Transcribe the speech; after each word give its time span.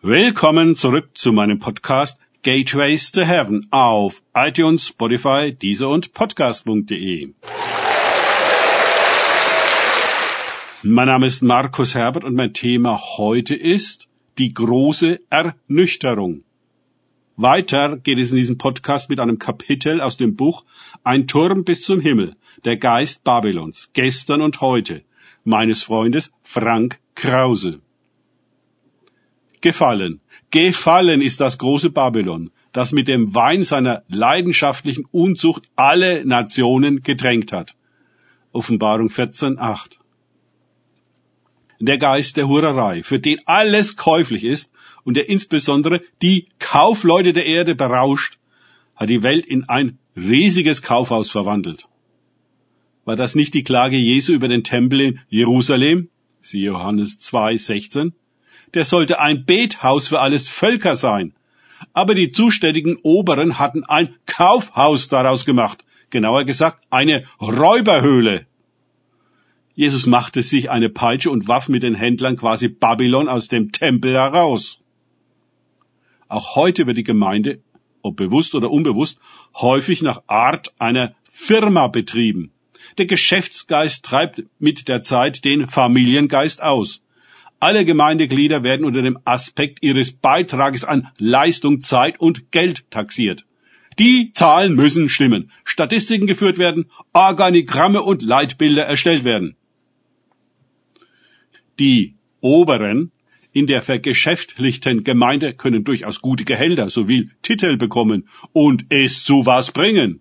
Willkommen 0.00 0.76
zurück 0.76 1.10
zu 1.14 1.32
meinem 1.32 1.58
Podcast 1.58 2.20
Gateways 2.44 3.10
to 3.10 3.22
Heaven 3.22 3.66
auf 3.72 4.22
iTunes, 4.32 4.86
Spotify, 4.86 5.52
Deezer 5.52 5.88
und 5.88 6.12
Podcast.de. 6.12 7.34
Mein 10.84 11.06
Name 11.08 11.26
ist 11.26 11.42
Markus 11.42 11.96
Herbert 11.96 12.22
und 12.22 12.36
mein 12.36 12.52
Thema 12.52 13.00
heute 13.16 13.56
ist 13.56 14.06
die 14.38 14.54
große 14.54 15.18
Ernüchterung. 15.30 16.44
Weiter 17.36 17.96
geht 17.96 18.20
es 18.20 18.30
in 18.30 18.36
diesem 18.36 18.56
Podcast 18.56 19.10
mit 19.10 19.18
einem 19.18 19.40
Kapitel 19.40 20.00
aus 20.00 20.16
dem 20.16 20.36
Buch 20.36 20.64
Ein 21.02 21.26
Turm 21.26 21.64
bis 21.64 21.82
zum 21.82 21.98
Himmel, 21.98 22.36
der 22.64 22.76
Geist 22.76 23.24
Babylons, 23.24 23.90
gestern 23.94 24.42
und 24.42 24.60
heute, 24.60 25.02
meines 25.42 25.82
Freundes 25.82 26.30
Frank 26.44 27.00
Krause. 27.16 27.80
Gefallen. 29.60 30.20
Gefallen 30.50 31.20
ist 31.20 31.40
das 31.40 31.58
große 31.58 31.90
Babylon, 31.90 32.50
das 32.72 32.92
mit 32.92 33.08
dem 33.08 33.34
Wein 33.34 33.62
seiner 33.62 34.02
leidenschaftlichen 34.08 35.04
Unzucht 35.10 35.68
alle 35.76 36.24
Nationen 36.24 37.02
gedrängt 37.02 37.52
hat. 37.52 37.74
Offenbarung 38.52 39.10
14, 39.10 39.58
8. 39.58 39.98
Der 41.80 41.98
Geist 41.98 42.36
der 42.36 42.48
Hurerei, 42.48 43.02
für 43.02 43.20
den 43.20 43.38
alles 43.46 43.96
käuflich 43.96 44.44
ist 44.44 44.72
und 45.04 45.16
der 45.16 45.28
insbesondere 45.28 46.02
die 46.22 46.46
Kaufleute 46.58 47.32
der 47.32 47.46
Erde 47.46 47.74
berauscht, 47.74 48.38
hat 48.96 49.10
die 49.10 49.22
Welt 49.22 49.46
in 49.46 49.68
ein 49.68 49.98
riesiges 50.16 50.82
Kaufhaus 50.82 51.30
verwandelt. 51.30 51.86
War 53.04 53.16
das 53.16 53.36
nicht 53.36 53.54
die 53.54 53.62
Klage 53.62 53.96
Jesu 53.96 54.32
über 54.32 54.48
den 54.48 54.64
Tempel 54.64 55.00
in 55.00 55.20
Jerusalem? 55.28 56.08
Sie 56.40 56.62
Johannes 56.62 57.18
2, 57.18 57.56
16 57.56 58.12
der 58.74 58.84
sollte 58.84 59.20
ein 59.20 59.44
Bethaus 59.44 60.08
für 60.08 60.20
alles 60.20 60.48
Völker 60.48 60.96
sein. 60.96 61.34
Aber 61.92 62.14
die 62.14 62.30
zuständigen 62.30 62.96
Oberen 63.02 63.58
hatten 63.58 63.84
ein 63.84 64.14
Kaufhaus 64.26 65.08
daraus 65.08 65.44
gemacht, 65.44 65.84
genauer 66.10 66.44
gesagt 66.44 66.84
eine 66.90 67.22
Räuberhöhle. 67.40 68.46
Jesus 69.74 70.06
machte 70.06 70.42
sich 70.42 70.70
eine 70.70 70.88
Peitsche 70.88 71.30
und 71.30 71.46
warf 71.46 71.68
mit 71.68 71.84
den 71.84 71.94
Händlern 71.94 72.36
quasi 72.36 72.68
Babylon 72.68 73.28
aus 73.28 73.46
dem 73.46 73.70
Tempel 73.70 74.14
heraus. 74.14 74.80
Auch 76.26 76.56
heute 76.56 76.86
wird 76.86 76.96
die 76.96 77.04
Gemeinde, 77.04 77.60
ob 78.02 78.16
bewusst 78.16 78.54
oder 78.54 78.70
unbewusst, 78.70 79.18
häufig 79.54 80.02
nach 80.02 80.22
Art 80.26 80.72
einer 80.78 81.14
Firma 81.30 81.86
betrieben. 81.86 82.50
Der 82.98 83.06
Geschäftsgeist 83.06 84.04
treibt 84.04 84.42
mit 84.58 84.88
der 84.88 85.02
Zeit 85.02 85.44
den 85.44 85.68
Familiengeist 85.68 86.60
aus. 86.60 87.00
Alle 87.60 87.84
Gemeindeglieder 87.84 88.62
werden 88.62 88.86
unter 88.86 89.02
dem 89.02 89.18
Aspekt 89.24 89.82
ihres 89.82 90.12
Beitrages 90.12 90.84
an 90.84 91.08
Leistung, 91.18 91.80
Zeit 91.80 92.20
und 92.20 92.52
Geld 92.52 92.88
taxiert. 92.90 93.44
Die 93.98 94.32
Zahlen 94.32 94.76
müssen 94.76 95.08
stimmen, 95.08 95.50
Statistiken 95.64 96.28
geführt 96.28 96.58
werden, 96.58 96.86
Organigramme 97.12 98.02
und 98.02 98.22
Leitbilder 98.22 98.84
erstellt 98.84 99.24
werden. 99.24 99.56
Die 101.80 102.14
Oberen 102.40 103.10
in 103.52 103.66
der 103.66 103.82
vergeschäftlichten 103.82 105.02
Gemeinde 105.02 105.52
können 105.52 105.82
durchaus 105.82 106.20
gute 106.20 106.44
Gehälter 106.44 106.90
sowie 106.90 107.30
Titel 107.42 107.76
bekommen 107.76 108.28
und 108.52 108.86
es 108.90 109.24
zu 109.24 109.46
was 109.46 109.72
bringen. 109.72 110.20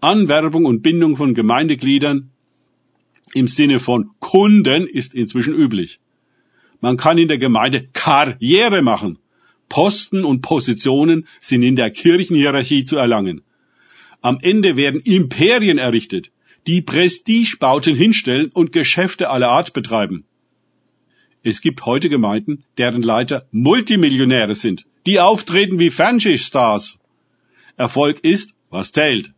Anwerbung 0.00 0.64
und 0.64 0.82
Bindung 0.82 1.16
von 1.16 1.34
Gemeindegliedern 1.34 2.30
im 3.34 3.48
Sinne 3.48 3.80
von 3.80 4.10
Kunden 4.18 4.86
ist 4.86 5.14
inzwischen 5.14 5.52
üblich. 5.52 6.00
Man 6.80 6.96
kann 6.96 7.18
in 7.18 7.28
der 7.28 7.38
Gemeinde 7.38 7.88
Karriere 7.92 8.82
machen. 8.82 9.18
Posten 9.68 10.24
und 10.24 10.42
Positionen 10.42 11.26
sind 11.40 11.62
in 11.62 11.76
der 11.76 11.90
Kirchenhierarchie 11.90 12.84
zu 12.84 12.96
erlangen. 12.96 13.42
Am 14.20 14.38
Ende 14.40 14.76
werden 14.76 15.00
Imperien 15.00 15.78
errichtet, 15.78 16.30
die 16.66 16.82
Prestigebauten 16.82 17.94
hinstellen 17.94 18.50
und 18.52 18.72
Geschäfte 18.72 19.30
aller 19.30 19.48
Art 19.48 19.72
betreiben. 19.72 20.24
Es 21.42 21.60
gibt 21.60 21.86
heute 21.86 22.08
Gemeinden, 22.08 22.64
deren 22.76 23.02
Leiter 23.02 23.46
Multimillionäre 23.52 24.54
sind, 24.54 24.84
die 25.06 25.20
auftreten 25.20 25.78
wie 25.78 25.90
Fernsehstars. 25.90 26.98
Erfolg 27.76 28.24
ist, 28.24 28.54
was 28.68 28.90
zählt. 28.90 29.32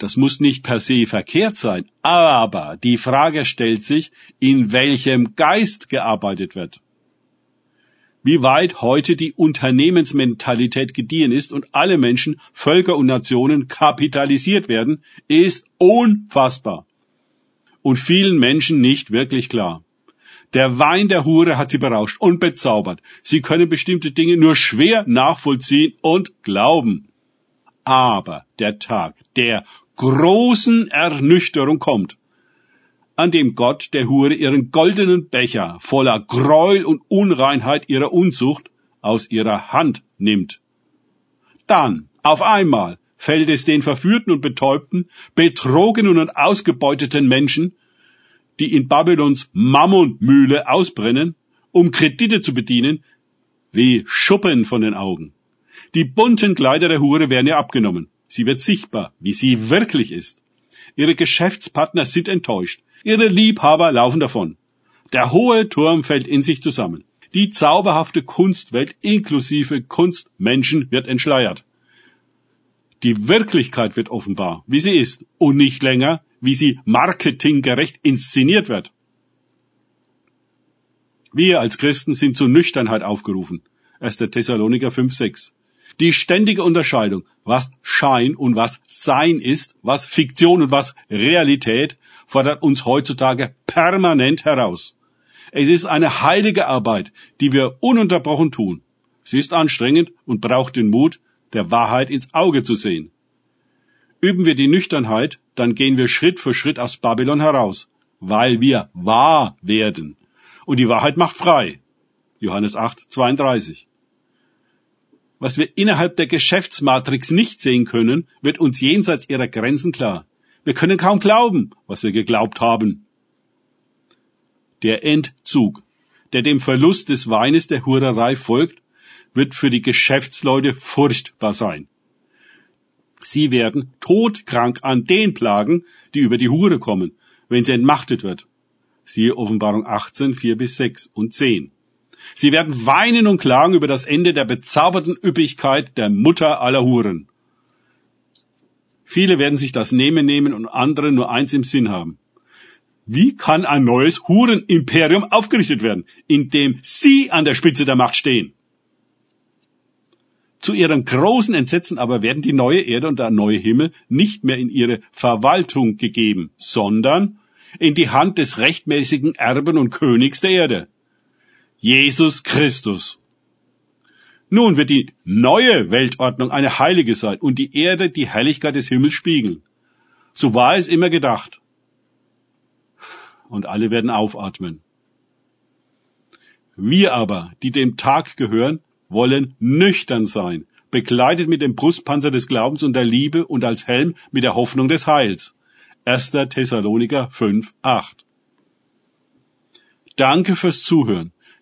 Das 0.00 0.16
muss 0.16 0.40
nicht 0.40 0.62
per 0.62 0.80
se 0.80 1.04
verkehrt 1.04 1.56
sein, 1.56 1.84
aber 2.00 2.78
die 2.82 2.96
Frage 2.96 3.44
stellt 3.44 3.84
sich, 3.84 4.12
in 4.38 4.72
welchem 4.72 5.36
Geist 5.36 5.90
gearbeitet 5.90 6.54
wird. 6.54 6.80
Wie 8.22 8.42
weit 8.42 8.80
heute 8.80 9.14
die 9.14 9.34
Unternehmensmentalität 9.34 10.94
gediehen 10.94 11.32
ist 11.32 11.52
und 11.52 11.66
alle 11.72 11.98
Menschen, 11.98 12.40
Völker 12.54 12.96
und 12.96 13.04
Nationen 13.04 13.68
kapitalisiert 13.68 14.70
werden, 14.70 15.04
ist 15.28 15.66
unfassbar. 15.76 16.86
Und 17.82 17.98
vielen 17.98 18.38
Menschen 18.38 18.80
nicht 18.80 19.10
wirklich 19.10 19.50
klar. 19.50 19.84
Der 20.54 20.78
Wein 20.78 21.08
der 21.08 21.26
Hure 21.26 21.58
hat 21.58 21.68
sie 21.68 21.78
berauscht 21.78 22.16
und 22.20 22.40
bezaubert. 22.40 23.02
Sie 23.22 23.42
können 23.42 23.68
bestimmte 23.68 24.12
Dinge 24.12 24.38
nur 24.38 24.56
schwer 24.56 25.04
nachvollziehen 25.06 25.92
und 26.00 26.42
glauben. 26.42 27.08
Aber 27.84 28.44
der 28.58 28.78
Tag 28.78 29.14
der 29.36 29.64
großen 30.00 30.88
Ernüchterung 30.88 31.78
kommt, 31.78 32.16
an 33.16 33.30
dem 33.30 33.54
Gott 33.54 33.90
der 33.92 34.08
Hure 34.08 34.32
ihren 34.32 34.70
goldenen 34.70 35.28
Becher 35.28 35.76
voller 35.80 36.20
Gräuel 36.20 36.86
und 36.86 37.02
Unreinheit 37.08 37.90
ihrer 37.90 38.10
Unzucht 38.10 38.70
aus 39.02 39.30
ihrer 39.30 39.74
Hand 39.74 40.02
nimmt. 40.16 40.62
Dann, 41.66 42.08
auf 42.22 42.40
einmal, 42.40 42.98
fällt 43.18 43.50
es 43.50 43.66
den 43.66 43.82
verführten 43.82 44.32
und 44.32 44.40
betäubten, 44.40 45.10
betrogenen 45.34 46.16
und 46.16 46.34
ausgebeuteten 46.34 47.28
Menschen, 47.28 47.74
die 48.58 48.74
in 48.74 48.88
Babylons 48.88 49.50
Mammonmühle 49.52 50.66
ausbrennen, 50.66 51.34
um 51.72 51.90
Kredite 51.90 52.40
zu 52.40 52.54
bedienen, 52.54 53.04
wie 53.70 54.04
Schuppen 54.06 54.64
von 54.64 54.80
den 54.80 54.94
Augen. 54.94 55.34
Die 55.94 56.06
bunten 56.06 56.54
Kleider 56.54 56.88
der 56.88 57.00
Hure 57.00 57.28
werden 57.28 57.48
ihr 57.48 57.58
abgenommen. 57.58 58.08
Sie 58.32 58.46
wird 58.46 58.60
sichtbar, 58.60 59.12
wie 59.18 59.32
sie 59.32 59.70
wirklich 59.70 60.12
ist. 60.12 60.40
Ihre 60.94 61.16
Geschäftspartner 61.16 62.04
sind 62.04 62.28
enttäuscht. 62.28 62.80
Ihre 63.02 63.26
Liebhaber 63.26 63.90
laufen 63.90 64.20
davon. 64.20 64.56
Der 65.12 65.32
hohe 65.32 65.68
Turm 65.68 66.04
fällt 66.04 66.28
in 66.28 66.42
sich 66.42 66.62
zusammen. 66.62 67.02
Die 67.34 67.50
zauberhafte 67.50 68.22
Kunstwelt 68.22 68.94
inklusive 69.00 69.82
Kunstmenschen 69.82 70.92
wird 70.92 71.08
entschleiert. 71.08 71.64
Die 73.02 73.26
Wirklichkeit 73.26 73.96
wird 73.96 74.10
offenbar, 74.10 74.62
wie 74.68 74.78
sie 74.78 74.96
ist, 74.96 75.24
und 75.38 75.56
nicht 75.56 75.82
länger, 75.82 76.22
wie 76.40 76.54
sie 76.54 76.78
marketinggerecht 76.84 77.98
inszeniert 78.02 78.68
wird. 78.68 78.92
Wir 81.32 81.58
als 81.58 81.78
Christen 81.78 82.14
sind 82.14 82.36
zur 82.36 82.48
Nüchternheit 82.48 83.02
aufgerufen. 83.02 83.62
1. 83.98 84.18
Thessaloniker 84.18 84.92
5, 84.92 85.12
6. 85.12 85.52
Die 85.98 86.12
ständige 86.12 86.62
Unterscheidung, 86.62 87.24
was 87.44 87.70
Schein 87.82 88.36
und 88.36 88.54
was 88.54 88.80
Sein 88.88 89.40
ist, 89.40 89.74
was 89.82 90.04
Fiktion 90.04 90.62
und 90.62 90.70
was 90.70 90.94
Realität, 91.10 91.98
fordert 92.26 92.62
uns 92.62 92.84
heutzutage 92.84 93.54
permanent 93.66 94.44
heraus. 94.44 94.96
Es 95.52 95.68
ist 95.68 95.84
eine 95.84 96.22
heilige 96.22 96.68
Arbeit, 96.68 97.12
die 97.40 97.52
wir 97.52 97.78
ununterbrochen 97.80 98.52
tun. 98.52 98.82
Sie 99.24 99.38
ist 99.38 99.52
anstrengend 99.52 100.12
und 100.26 100.40
braucht 100.40 100.76
den 100.76 100.90
Mut, 100.90 101.20
der 101.52 101.70
Wahrheit 101.70 102.10
ins 102.10 102.32
Auge 102.32 102.62
zu 102.62 102.74
sehen. 102.74 103.10
Üben 104.20 104.44
wir 104.44 104.54
die 104.54 104.68
Nüchternheit, 104.68 105.40
dann 105.54 105.74
gehen 105.74 105.96
wir 105.96 106.08
Schritt 106.08 106.40
für 106.40 106.54
Schritt 106.54 106.78
aus 106.78 106.98
Babylon 106.98 107.40
heraus, 107.40 107.88
weil 108.20 108.60
wir 108.60 108.90
wahr 108.92 109.56
werden. 109.62 110.16
Und 110.66 110.78
die 110.78 110.88
Wahrheit 110.88 111.16
macht 111.16 111.36
frei. 111.36 111.80
Johannes 112.38 112.76
8, 112.76 113.06
32. 113.08 113.88
Was 115.40 115.56
wir 115.56 115.76
innerhalb 115.76 116.16
der 116.16 116.26
Geschäftsmatrix 116.26 117.30
nicht 117.30 117.62
sehen 117.62 117.86
können, 117.86 118.28
wird 118.42 118.60
uns 118.60 118.80
jenseits 118.80 119.28
ihrer 119.28 119.48
Grenzen 119.48 119.90
klar. 119.90 120.26
Wir 120.64 120.74
können 120.74 120.98
kaum 120.98 121.18
glauben, 121.18 121.70
was 121.86 122.02
wir 122.02 122.12
geglaubt 122.12 122.60
haben. 122.60 123.06
Der 124.82 125.02
Entzug, 125.02 125.82
der 126.34 126.42
dem 126.42 126.60
Verlust 126.60 127.08
des 127.08 127.28
Weines 127.28 127.66
der 127.66 127.84
Hurerei 127.86 128.36
folgt, 128.36 128.82
wird 129.32 129.54
für 129.54 129.70
die 129.70 129.80
Geschäftsleute 129.80 130.74
furchtbar 130.74 131.54
sein. 131.54 131.88
Sie 133.20 133.50
werden 133.50 133.94
todkrank 134.00 134.80
an 134.82 135.04
den 135.04 135.32
Plagen, 135.32 135.84
die 136.14 136.20
über 136.20 136.36
die 136.36 136.50
Hure 136.50 136.78
kommen, 136.78 137.12
wenn 137.48 137.64
sie 137.64 137.72
entmachtet 137.72 138.22
wird. 138.22 138.46
Siehe 139.04 139.36
Offenbarung 139.36 139.86
18, 139.86 140.34
4 140.34 140.56
bis 140.56 140.76
6 140.76 141.10
und 141.14 141.32
10. 141.32 141.72
Sie 142.34 142.52
werden 142.52 142.86
weinen 142.86 143.26
und 143.26 143.40
klagen 143.40 143.74
über 143.74 143.86
das 143.86 144.04
Ende 144.04 144.32
der 144.32 144.44
bezauberten 144.44 145.16
Üppigkeit 145.22 145.96
der 145.96 146.10
Mutter 146.10 146.60
aller 146.60 146.82
Huren. 146.82 147.28
Viele 149.04 149.38
werden 149.38 149.56
sich 149.56 149.72
das 149.72 149.90
Nehmen 149.92 150.24
nehmen 150.24 150.54
und 150.54 150.68
andere 150.68 151.10
nur 151.10 151.30
eins 151.30 151.52
im 151.52 151.64
Sinn 151.64 151.88
haben. 151.88 152.18
Wie 153.06 153.36
kann 153.36 153.64
ein 153.64 153.84
neues 153.84 154.28
Hurenimperium 154.28 155.24
aufgerichtet 155.24 155.82
werden, 155.82 156.04
in 156.28 156.48
dem 156.50 156.78
Sie 156.82 157.32
an 157.32 157.44
der 157.44 157.56
Spitze 157.56 157.84
der 157.84 157.96
Macht 157.96 158.14
stehen? 158.14 158.52
Zu 160.60 160.74
ihrem 160.74 161.04
großen 161.04 161.54
Entsetzen 161.54 161.98
aber 161.98 162.22
werden 162.22 162.42
die 162.42 162.52
neue 162.52 162.82
Erde 162.82 163.08
und 163.08 163.18
der 163.18 163.30
neue 163.30 163.56
Himmel 163.56 163.92
nicht 164.08 164.44
mehr 164.44 164.58
in 164.58 164.68
ihre 164.68 165.00
Verwaltung 165.10 165.96
gegeben, 165.96 166.50
sondern 166.58 167.38
in 167.78 167.94
die 167.94 168.10
Hand 168.10 168.36
des 168.36 168.58
rechtmäßigen 168.58 169.34
Erben 169.36 169.78
und 169.78 169.90
Königs 169.90 170.40
der 170.42 170.50
Erde. 170.50 170.88
Jesus 171.80 172.42
Christus. 172.42 173.18
Nun 174.50 174.76
wird 174.76 174.90
die 174.90 175.12
neue 175.24 175.90
Weltordnung 175.90 176.50
eine 176.50 176.78
heilige 176.78 177.14
sein 177.14 177.38
und 177.38 177.58
die 177.58 177.74
Erde 177.76 178.10
die 178.10 178.28
Herrlichkeit 178.28 178.74
des 178.74 178.88
Himmels 178.88 179.14
spiegeln. 179.14 179.62
So 180.34 180.54
war 180.54 180.76
es 180.76 180.88
immer 180.88 181.08
gedacht. 181.08 181.60
Und 183.48 183.66
alle 183.66 183.90
werden 183.90 184.10
aufatmen. 184.10 184.80
Wir 186.76 187.14
aber, 187.14 187.52
die 187.62 187.70
dem 187.70 187.96
Tag 187.96 188.36
gehören, 188.36 188.80
wollen 189.08 189.54
nüchtern 189.58 190.26
sein, 190.26 190.66
bekleidet 190.90 191.48
mit 191.48 191.62
dem 191.62 191.74
Brustpanzer 191.74 192.30
des 192.30 192.46
Glaubens 192.46 192.82
und 192.82 192.94
der 192.94 193.04
Liebe 193.04 193.46
und 193.46 193.64
als 193.64 193.86
Helm 193.86 194.14
mit 194.30 194.44
der 194.44 194.54
Hoffnung 194.54 194.88
des 194.88 195.06
Heils. 195.06 195.54
1. 196.04 196.30
Thessaloniker 196.48 197.28
5, 197.30 197.72
8. 197.82 198.24
Danke 200.16 200.56
fürs 200.56 200.82
Zuhören. 200.82 201.32